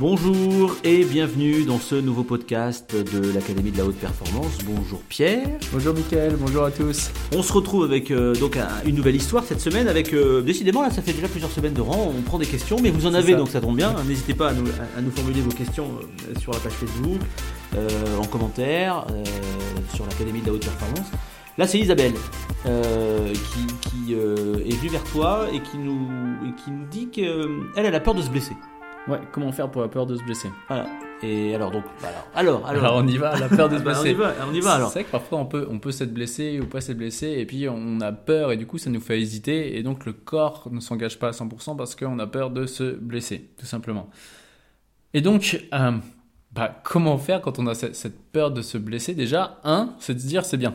Bonjour 0.00 0.76
et 0.82 1.04
bienvenue 1.04 1.64
dans 1.66 1.78
ce 1.78 1.94
nouveau 1.94 2.22
podcast 2.22 2.96
de 2.96 3.34
l'Académie 3.34 3.70
de 3.70 3.76
la 3.76 3.84
Haute 3.84 3.98
Performance. 3.98 4.56
Bonjour 4.64 5.02
Pierre. 5.02 5.46
Bonjour 5.74 5.94
Mickaël, 5.94 6.36
bonjour 6.40 6.64
à 6.64 6.70
tous. 6.70 7.10
On 7.36 7.42
se 7.42 7.52
retrouve 7.52 7.84
avec 7.84 8.10
euh, 8.10 8.34
donc 8.34 8.56
une 8.86 8.96
nouvelle 8.96 9.16
histoire 9.16 9.44
cette 9.44 9.60
semaine 9.60 9.88
avec 9.88 10.14
euh, 10.14 10.40
décidément 10.40 10.80
là 10.80 10.90
ça 10.90 11.02
fait 11.02 11.12
déjà 11.12 11.28
plusieurs 11.28 11.50
semaines 11.50 11.74
de 11.74 11.82
rang, 11.82 12.14
on 12.16 12.22
prend 12.22 12.38
des 12.38 12.46
questions 12.46 12.78
mais 12.82 12.88
vous 12.88 13.04
en 13.04 13.12
avez 13.12 13.34
donc 13.34 13.50
ça 13.50 13.60
tombe 13.60 13.76
bien. 13.76 13.94
N'hésitez 14.08 14.32
pas 14.32 14.48
à 14.48 14.52
nous, 14.54 14.66
à 14.96 15.02
nous, 15.02 15.10
formuler 15.10 15.42
vos 15.42 15.50
questions 15.50 15.88
euh, 15.90 16.38
sur 16.40 16.52
la 16.52 16.60
page 16.60 16.72
Facebook, 16.72 17.20
en 18.18 18.24
commentaire, 18.24 19.06
sur 19.94 20.06
l'Académie 20.06 20.40
de 20.40 20.46
la 20.46 20.54
Haute 20.54 20.64
Performance. 20.64 21.10
Là, 21.58 21.66
c'est 21.66 21.78
Isabelle 21.78 22.14
qui, 22.64 24.14
est 24.14 24.76
venue 24.76 24.88
vers 24.90 25.04
toi 25.12 25.46
et 25.52 25.60
qui 25.60 25.76
nous, 25.76 26.08
et 26.48 26.54
qui 26.64 26.70
nous 26.70 26.86
dit 26.86 27.08
qu'elle, 27.08 27.50
elle 27.76 27.94
a 27.94 28.00
peur 28.00 28.14
de 28.14 28.22
se 28.22 28.30
blesser. 28.30 28.56
Ouais, 29.08 29.20
comment 29.32 29.50
faire 29.52 29.70
pour 29.70 29.82
la 29.82 29.88
peur 29.88 30.06
de 30.06 30.16
se 30.16 30.22
blesser 30.22 30.50
Voilà. 30.68 30.86
Et 31.22 31.54
alors 31.54 31.70
donc, 31.70 31.84
alors, 32.02 32.28
alors, 32.34 32.66
alors, 32.66 32.96
on 32.96 33.06
y 33.06 33.18
va, 33.18 33.38
la 33.38 33.48
peur 33.48 33.68
de 33.68 33.76
se 33.78 33.82
bah, 33.82 33.92
blesser. 33.92 34.08
on 34.08 34.12
y 34.12 34.14
va, 34.14 34.34
on 34.50 34.54
y 34.54 34.60
va 34.60 34.72
alors. 34.72 34.88
C'est 34.88 35.00
vrai 35.00 35.04
que 35.04 35.10
parfois 35.10 35.38
on 35.38 35.46
peut, 35.46 35.66
on 35.70 35.78
peut 35.78 35.92
s'être 35.92 36.14
blessé 36.14 36.60
ou 36.60 36.66
pas 36.66 36.80
s'être 36.80 36.96
blessé, 36.96 37.28
et 37.38 37.44
puis 37.44 37.68
on 37.68 38.00
a 38.00 38.12
peur, 38.12 38.52
et 38.52 38.56
du 38.56 38.66
coup 38.66 38.78
ça 38.78 38.88
nous 38.88 39.00
fait 39.00 39.20
hésiter, 39.20 39.76
et 39.76 39.82
donc 39.82 40.06
le 40.06 40.12
corps 40.12 40.68
ne 40.70 40.80
s'engage 40.80 41.18
pas 41.18 41.28
à 41.28 41.32
100% 41.32 41.76
parce 41.76 41.94
qu'on 41.94 42.18
a 42.18 42.26
peur 42.26 42.50
de 42.50 42.66
se 42.66 42.94
blesser, 42.94 43.50
tout 43.58 43.66
simplement. 43.66 44.08
Et 45.12 45.20
donc, 45.20 45.66
euh, 45.74 45.92
bah, 46.52 46.80
comment 46.84 47.18
faire 47.18 47.40
quand 47.40 47.58
on 47.58 47.66
a 47.66 47.74
cette, 47.74 48.18
peur 48.32 48.50
de 48.50 48.62
se 48.62 48.78
blesser? 48.78 49.14
Déjà, 49.14 49.60
un, 49.64 49.94
c'est 49.98 50.14
de 50.14 50.20
se 50.20 50.26
dire 50.26 50.44
c'est 50.44 50.56
bien. 50.56 50.74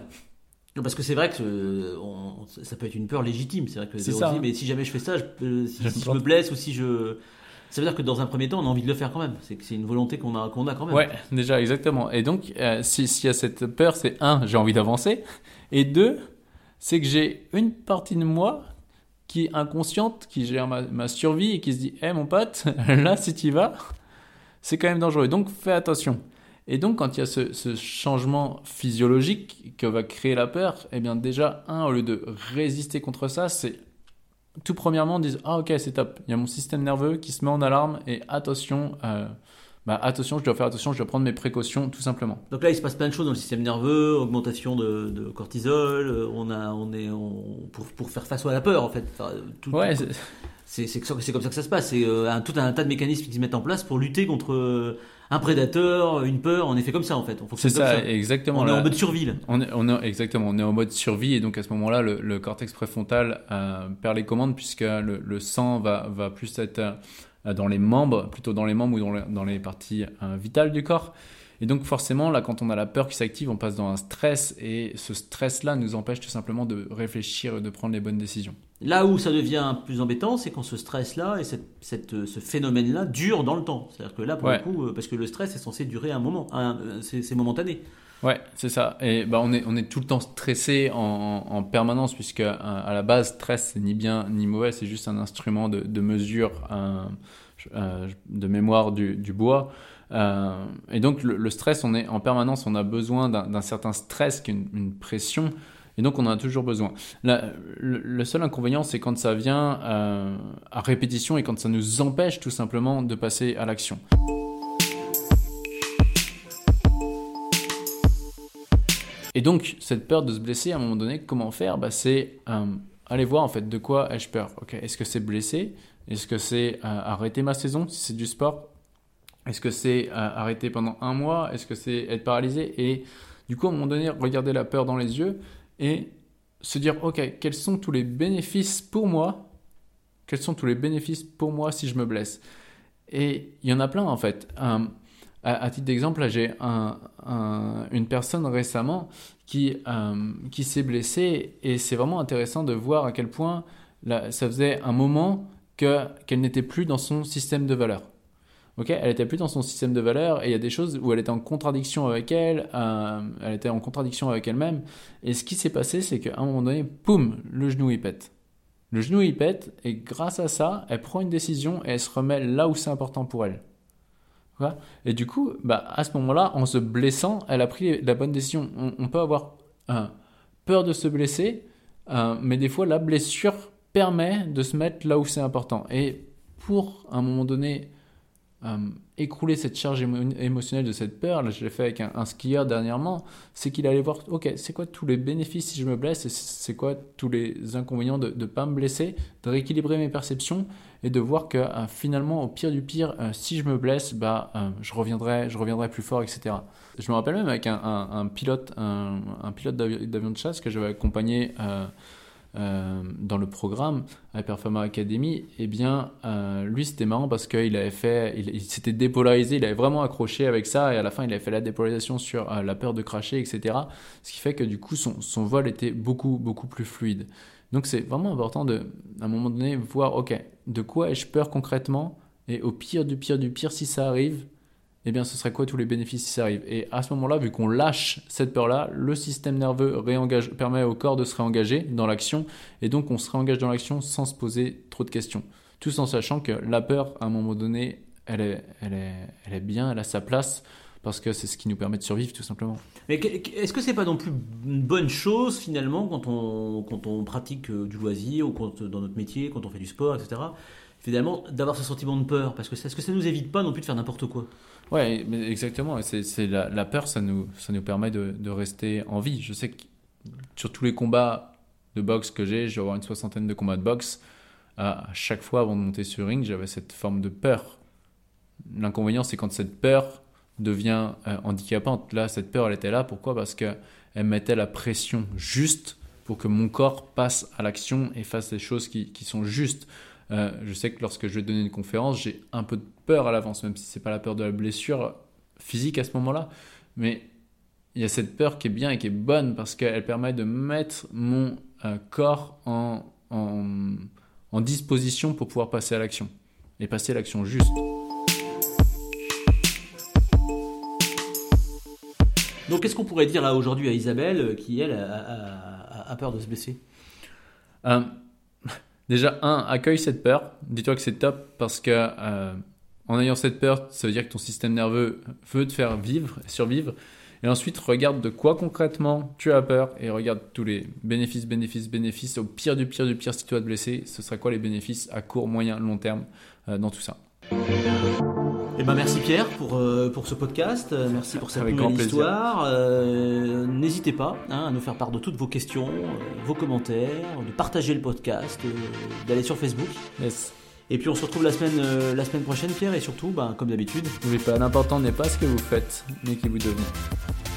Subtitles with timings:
[0.76, 1.96] Parce que c'est vrai que
[2.64, 3.68] ça peut être une peur légitime.
[3.68, 4.30] C'est vrai que c'est ça.
[4.30, 4.40] Hein.
[4.42, 7.18] mais si jamais je fais ça, je, si, je me blesse ou si je
[7.76, 9.20] ça veut dire que dans un premier temps, on a envie de le faire quand
[9.20, 9.36] même.
[9.42, 10.96] C'est une volonté qu'on a, quand même.
[10.96, 12.10] Ouais, déjà, exactement.
[12.10, 15.26] Et donc, euh, s'il y a cette peur, c'est un, j'ai envie d'avancer.
[15.74, 16.18] Et deux,
[16.80, 18.64] c'est que j'ai une partie de moi
[19.28, 23.18] qui est inconsciente, qui gère ma, survie et qui se dit Hé mon pote, là,
[23.18, 23.74] si tu y vas,
[24.62, 25.28] c'est quand même dangereux.
[25.28, 26.22] Donc, fais attention.
[26.68, 30.88] Et donc, quand il y a ce, ce, changement physiologique que va créer la peur,
[30.94, 33.80] eh bien, déjà, un, au lieu de résister contre ça, c'est
[34.64, 36.20] tout premièrement disent ah ok c'est top.
[36.28, 39.28] Il y a mon système nerveux qui se met en alarme et attention euh,
[39.86, 42.40] bah, attention je dois faire attention je dois prendre mes précautions tout simplement.
[42.52, 46.08] Donc là il se passe plein de choses dans le système nerveux augmentation de, cortisol
[46.08, 47.10] euh, on a on est
[47.72, 49.06] pour, pour faire face à la peur en fait.
[49.62, 49.96] Tout, ouais
[50.66, 51.90] c'est comme ça que ça se passe.
[51.90, 54.26] C'est euh, un, tout un tas de mécanismes qui se mettent en place pour lutter
[54.26, 54.98] contre
[55.32, 57.42] un prédateur, une peur, on est fait comme ça en fait.
[57.56, 58.60] C'est ça, exactement.
[58.60, 59.32] On est en mode survie.
[59.48, 62.02] On est, on est, exactement, on est en mode survie et donc à ce moment-là,
[62.02, 66.80] le, cortex préfrontal euh, perd les commandes puisque le, le, sang va, va plus être
[67.46, 70.72] euh, dans les membres, plutôt dans les membres ou dans, dans les parties euh, vitales
[70.72, 71.14] du corps.
[71.62, 73.98] Et donc forcément, là, quand on a la peur qui s'active, on passe dans un
[73.98, 78.18] stress et ce stress-là nous empêche tout simplement de réfléchir et de prendre les bonnes
[78.18, 78.56] décisions.
[78.82, 83.46] Là où ça devient plus embêtant, c'est quand ce stress-là et cette, ce phénomène-là dure
[83.46, 83.88] dans le temps.
[83.92, 86.20] C'est-à-dire que là, pour le coup, euh, parce que le stress est censé durer un
[86.20, 87.82] moment, euh, c'est momentané.
[88.22, 88.98] Ouais, c'est ça.
[89.02, 92.94] Et bah, on, est, on est tout le temps stressé en, permanence, puisque euh, à,
[92.94, 96.52] la base, stress, c'est ni bien ni mauvais, c'est juste un instrument de, de mesure,
[97.72, 99.72] de mémoire du, du bois.
[100.12, 104.42] Euh, et donc le, stress, on est en permanence, on a besoin d'un certain stress
[104.42, 105.52] qui une, pression.
[105.98, 106.94] Et donc on en a toujours besoin.
[107.24, 110.38] le, seul inconvénient, c'est quand ça vient euh,
[110.72, 113.98] à répétition et quand ça nous empêche tout simplement de passer à l'action.
[119.38, 121.78] Et donc cette peur de se blesser, à un moment donné, comment faire?
[121.78, 122.66] Bah, C'est euh,
[123.06, 124.50] aller voir en fait de quoi ai-je peur?
[124.72, 125.76] Est-ce que c'est blesser
[126.08, 127.88] Est-ce que c'est arrêter ma saison?
[127.88, 128.70] Si c'est du sport
[129.46, 131.54] est-ce que c'est euh, arrêter pendant un mois?
[131.54, 132.74] Est-ce que c'est être paralysé?
[132.82, 133.04] Et
[133.48, 135.40] du coup, à un moment donné, regarder la peur dans les yeux
[135.80, 136.10] et
[136.62, 139.50] se dire, OK, quels sont tous les bénéfices pour moi?
[140.26, 142.42] Quels sont tous les bénéfices pour moi si je me blesse?
[143.10, 144.48] Et il y en a plein en fait.
[145.44, 149.10] à, titre d'exemple, j'ai une personne récemment
[149.46, 153.64] qui, euh, qui s'est blessée et c'est vraiment intéressant de voir à quel point
[154.08, 158.10] ça faisait un moment qu'elle n'était plus dans son système de valeurs
[158.78, 161.00] ok, elle était plus dans son système de valeurs et il y a des choses
[161.02, 164.84] où elle était en contradiction avec elle, euh, elle était en contradiction avec elle-même.
[165.24, 168.32] Et ce qui s'est passé, c'est qu'à un moment donné, poum, le genou il pète.
[168.92, 172.10] Le genou il pète et grâce à ça, elle prend une décision et elle se
[172.10, 173.62] remet là où c'est important pour elle.
[175.06, 178.32] Et du coup, bah, à ce moment-là, en se blessant, elle a pris la bonne
[178.32, 178.70] décision.
[178.98, 179.56] On, peut avoir
[179.90, 180.08] euh,
[180.66, 181.66] peur de se blesser,
[182.10, 183.56] euh, mais des fois, la blessure
[183.94, 185.86] permet de se mettre là où c'est important.
[185.90, 186.26] Et
[186.60, 187.92] pour, un moment donné,
[188.66, 188.78] euh,
[189.18, 193.72] écrouler cette charge émotionnelle de cette peur, je l'ai fait avec un, skieur dernièrement, c'est
[193.72, 196.96] qu'il allait voir, ok, c'est quoi tous les bénéfices si je me blesse, c'est quoi
[197.16, 200.66] tous les inconvénients de ne pas me blesser, de rééquilibrer mes perceptions
[201.04, 204.14] et de voir que euh, finalement, au pire du pire, euh, si je me blesse,
[204.14, 204.52] bah,
[204.82, 206.56] je, reviendrai, je reviendrai plus fort, etc.
[206.98, 211.54] Je me rappelle même avec un pilote, un, pilote d'avion de chasse que j'avais accompagné
[212.58, 217.76] euh, dans le programme à Performer Academy, eh bien, euh, lui, c'était marrant parce qu'il
[217.76, 221.26] avait fait, il, s'était dépolarisé, il avait vraiment accroché avec ça, et à la fin,
[221.26, 223.78] il avait fait la dépolarisation sur euh, la peur de cracher, etc.
[224.24, 227.28] Ce qui fait que du coup, son, son vol était beaucoup, beaucoup plus fluide.
[227.72, 228.88] Donc, c'est vraiment important de,
[229.20, 232.18] à un moment donné, voir, ok, de quoi ai-je peur concrètement,
[232.48, 234.46] et au pire du pire du pire, si ça arrive,
[235.06, 236.64] eh bien, ce serait quoi tous les bénéfices si ça arrive?
[236.68, 240.96] Et à ce moment-là, vu qu'on lâche cette peur-là, le système nerveux réengage, permet au
[240.96, 242.46] corps de se réengager dans l'action,
[242.82, 245.44] et donc on se réengage dans l'action sans se poser trop de questions.
[245.80, 249.14] Tout en sachant que la peur, à un moment donné, elle est, elle est,
[249.46, 250.64] elle est bien, elle a sa place
[251.06, 252.78] parce que c'est ce qui nous permet de survivre tout simplement.
[253.08, 254.32] Mais est-ce que c'est pas non plus
[254.66, 259.02] une bonne chose finalement quand on, quand on pratique euh, du loisir ou quand, dans
[259.02, 260.42] notre métier, quand on fait du sport, etc.
[261.06, 263.72] Finalement, d'avoir ce sentiment de peur parce que est-ce que ça nous évite pas non
[263.72, 264.48] plus de faire n'importe quoi
[264.90, 266.02] Ouais, exactement.
[266.02, 269.40] C'est la, peur, ça nous, ça nous permet de, rester en vie.
[269.40, 269.84] Je sais que
[270.56, 271.54] sur tous les combats
[271.96, 274.20] de boxe que j'ai, je vais avoir une soixantaine de combats de boxe.
[274.78, 277.78] À chaque fois avant de monter sur ring, j'avais cette forme de peur.
[278.76, 280.24] L'inconvénient, c'est quand cette peur
[280.58, 282.14] devient euh, handicapante.
[282.14, 283.04] Là, cette peur, elle était là.
[283.04, 283.36] Pourquoi?
[283.36, 283.78] Parce qu'elle
[284.16, 288.88] mettait la pression juste pour que mon corps passe à l'action et fasse des choses
[288.88, 289.88] qui sont justes.
[290.32, 293.28] Euh, je sais que lorsque je vais donner une conférence, j'ai un peu de peur
[293.28, 295.16] à l'avance, même si c'est pas la peur de la blessure
[295.60, 296.50] physique à ce moment-là.
[296.98, 297.30] Mais
[297.96, 300.34] il y a cette peur qui est bien et qui est bonne parce qu'elle permet
[300.34, 303.96] de mettre mon euh, corps en, en,
[304.52, 306.28] en disposition pour pouvoir passer à l'action
[306.80, 307.72] et passer à l'action juste.
[312.70, 316.40] Donc, qu'est-ce qu'on pourrait dire là aujourd'hui à Isabelle euh, qui, elle, a, peur de
[316.40, 316.80] se blesser?
[317.86, 318.02] Euh,
[319.10, 320.52] Déjà, un, accueille cette peur.
[320.64, 322.54] Dis-toi que c'est top parce que euh,
[323.08, 325.22] en ayant cette peur, ça veut dire que ton système nerveux
[325.52, 326.94] veut te faire vivre, survivre.
[327.44, 331.90] Et ensuite, regarde de quoi concrètement tu as peur et regarde tous les bénéfices, bénéfices,
[331.90, 332.38] bénéfices.
[332.40, 334.58] Au pire du pire du pire, si tu vas te blesser, ce sera quoi les
[334.58, 336.26] bénéfices à court, moyen, long terme
[336.68, 337.18] dans tout ça?
[338.78, 342.64] Eh ben merci Pierre pour, euh, pour ce podcast, euh, merci pour cette nouvelle histoire.
[342.66, 345.90] Euh, n'hésitez pas hein, à nous faire part de toutes vos questions,
[346.46, 348.60] vos commentaires, de partager le podcast,
[349.28, 349.88] d'aller sur Facebook.
[350.90, 351.82] Et puis on se retrouve la semaine,
[352.16, 354.08] la semaine prochaine Pierre et surtout, ben, comme d'habitude.
[354.24, 357.55] N'oubliez pas, l'important n'est pas ce que vous faites, mais qui vous devenez.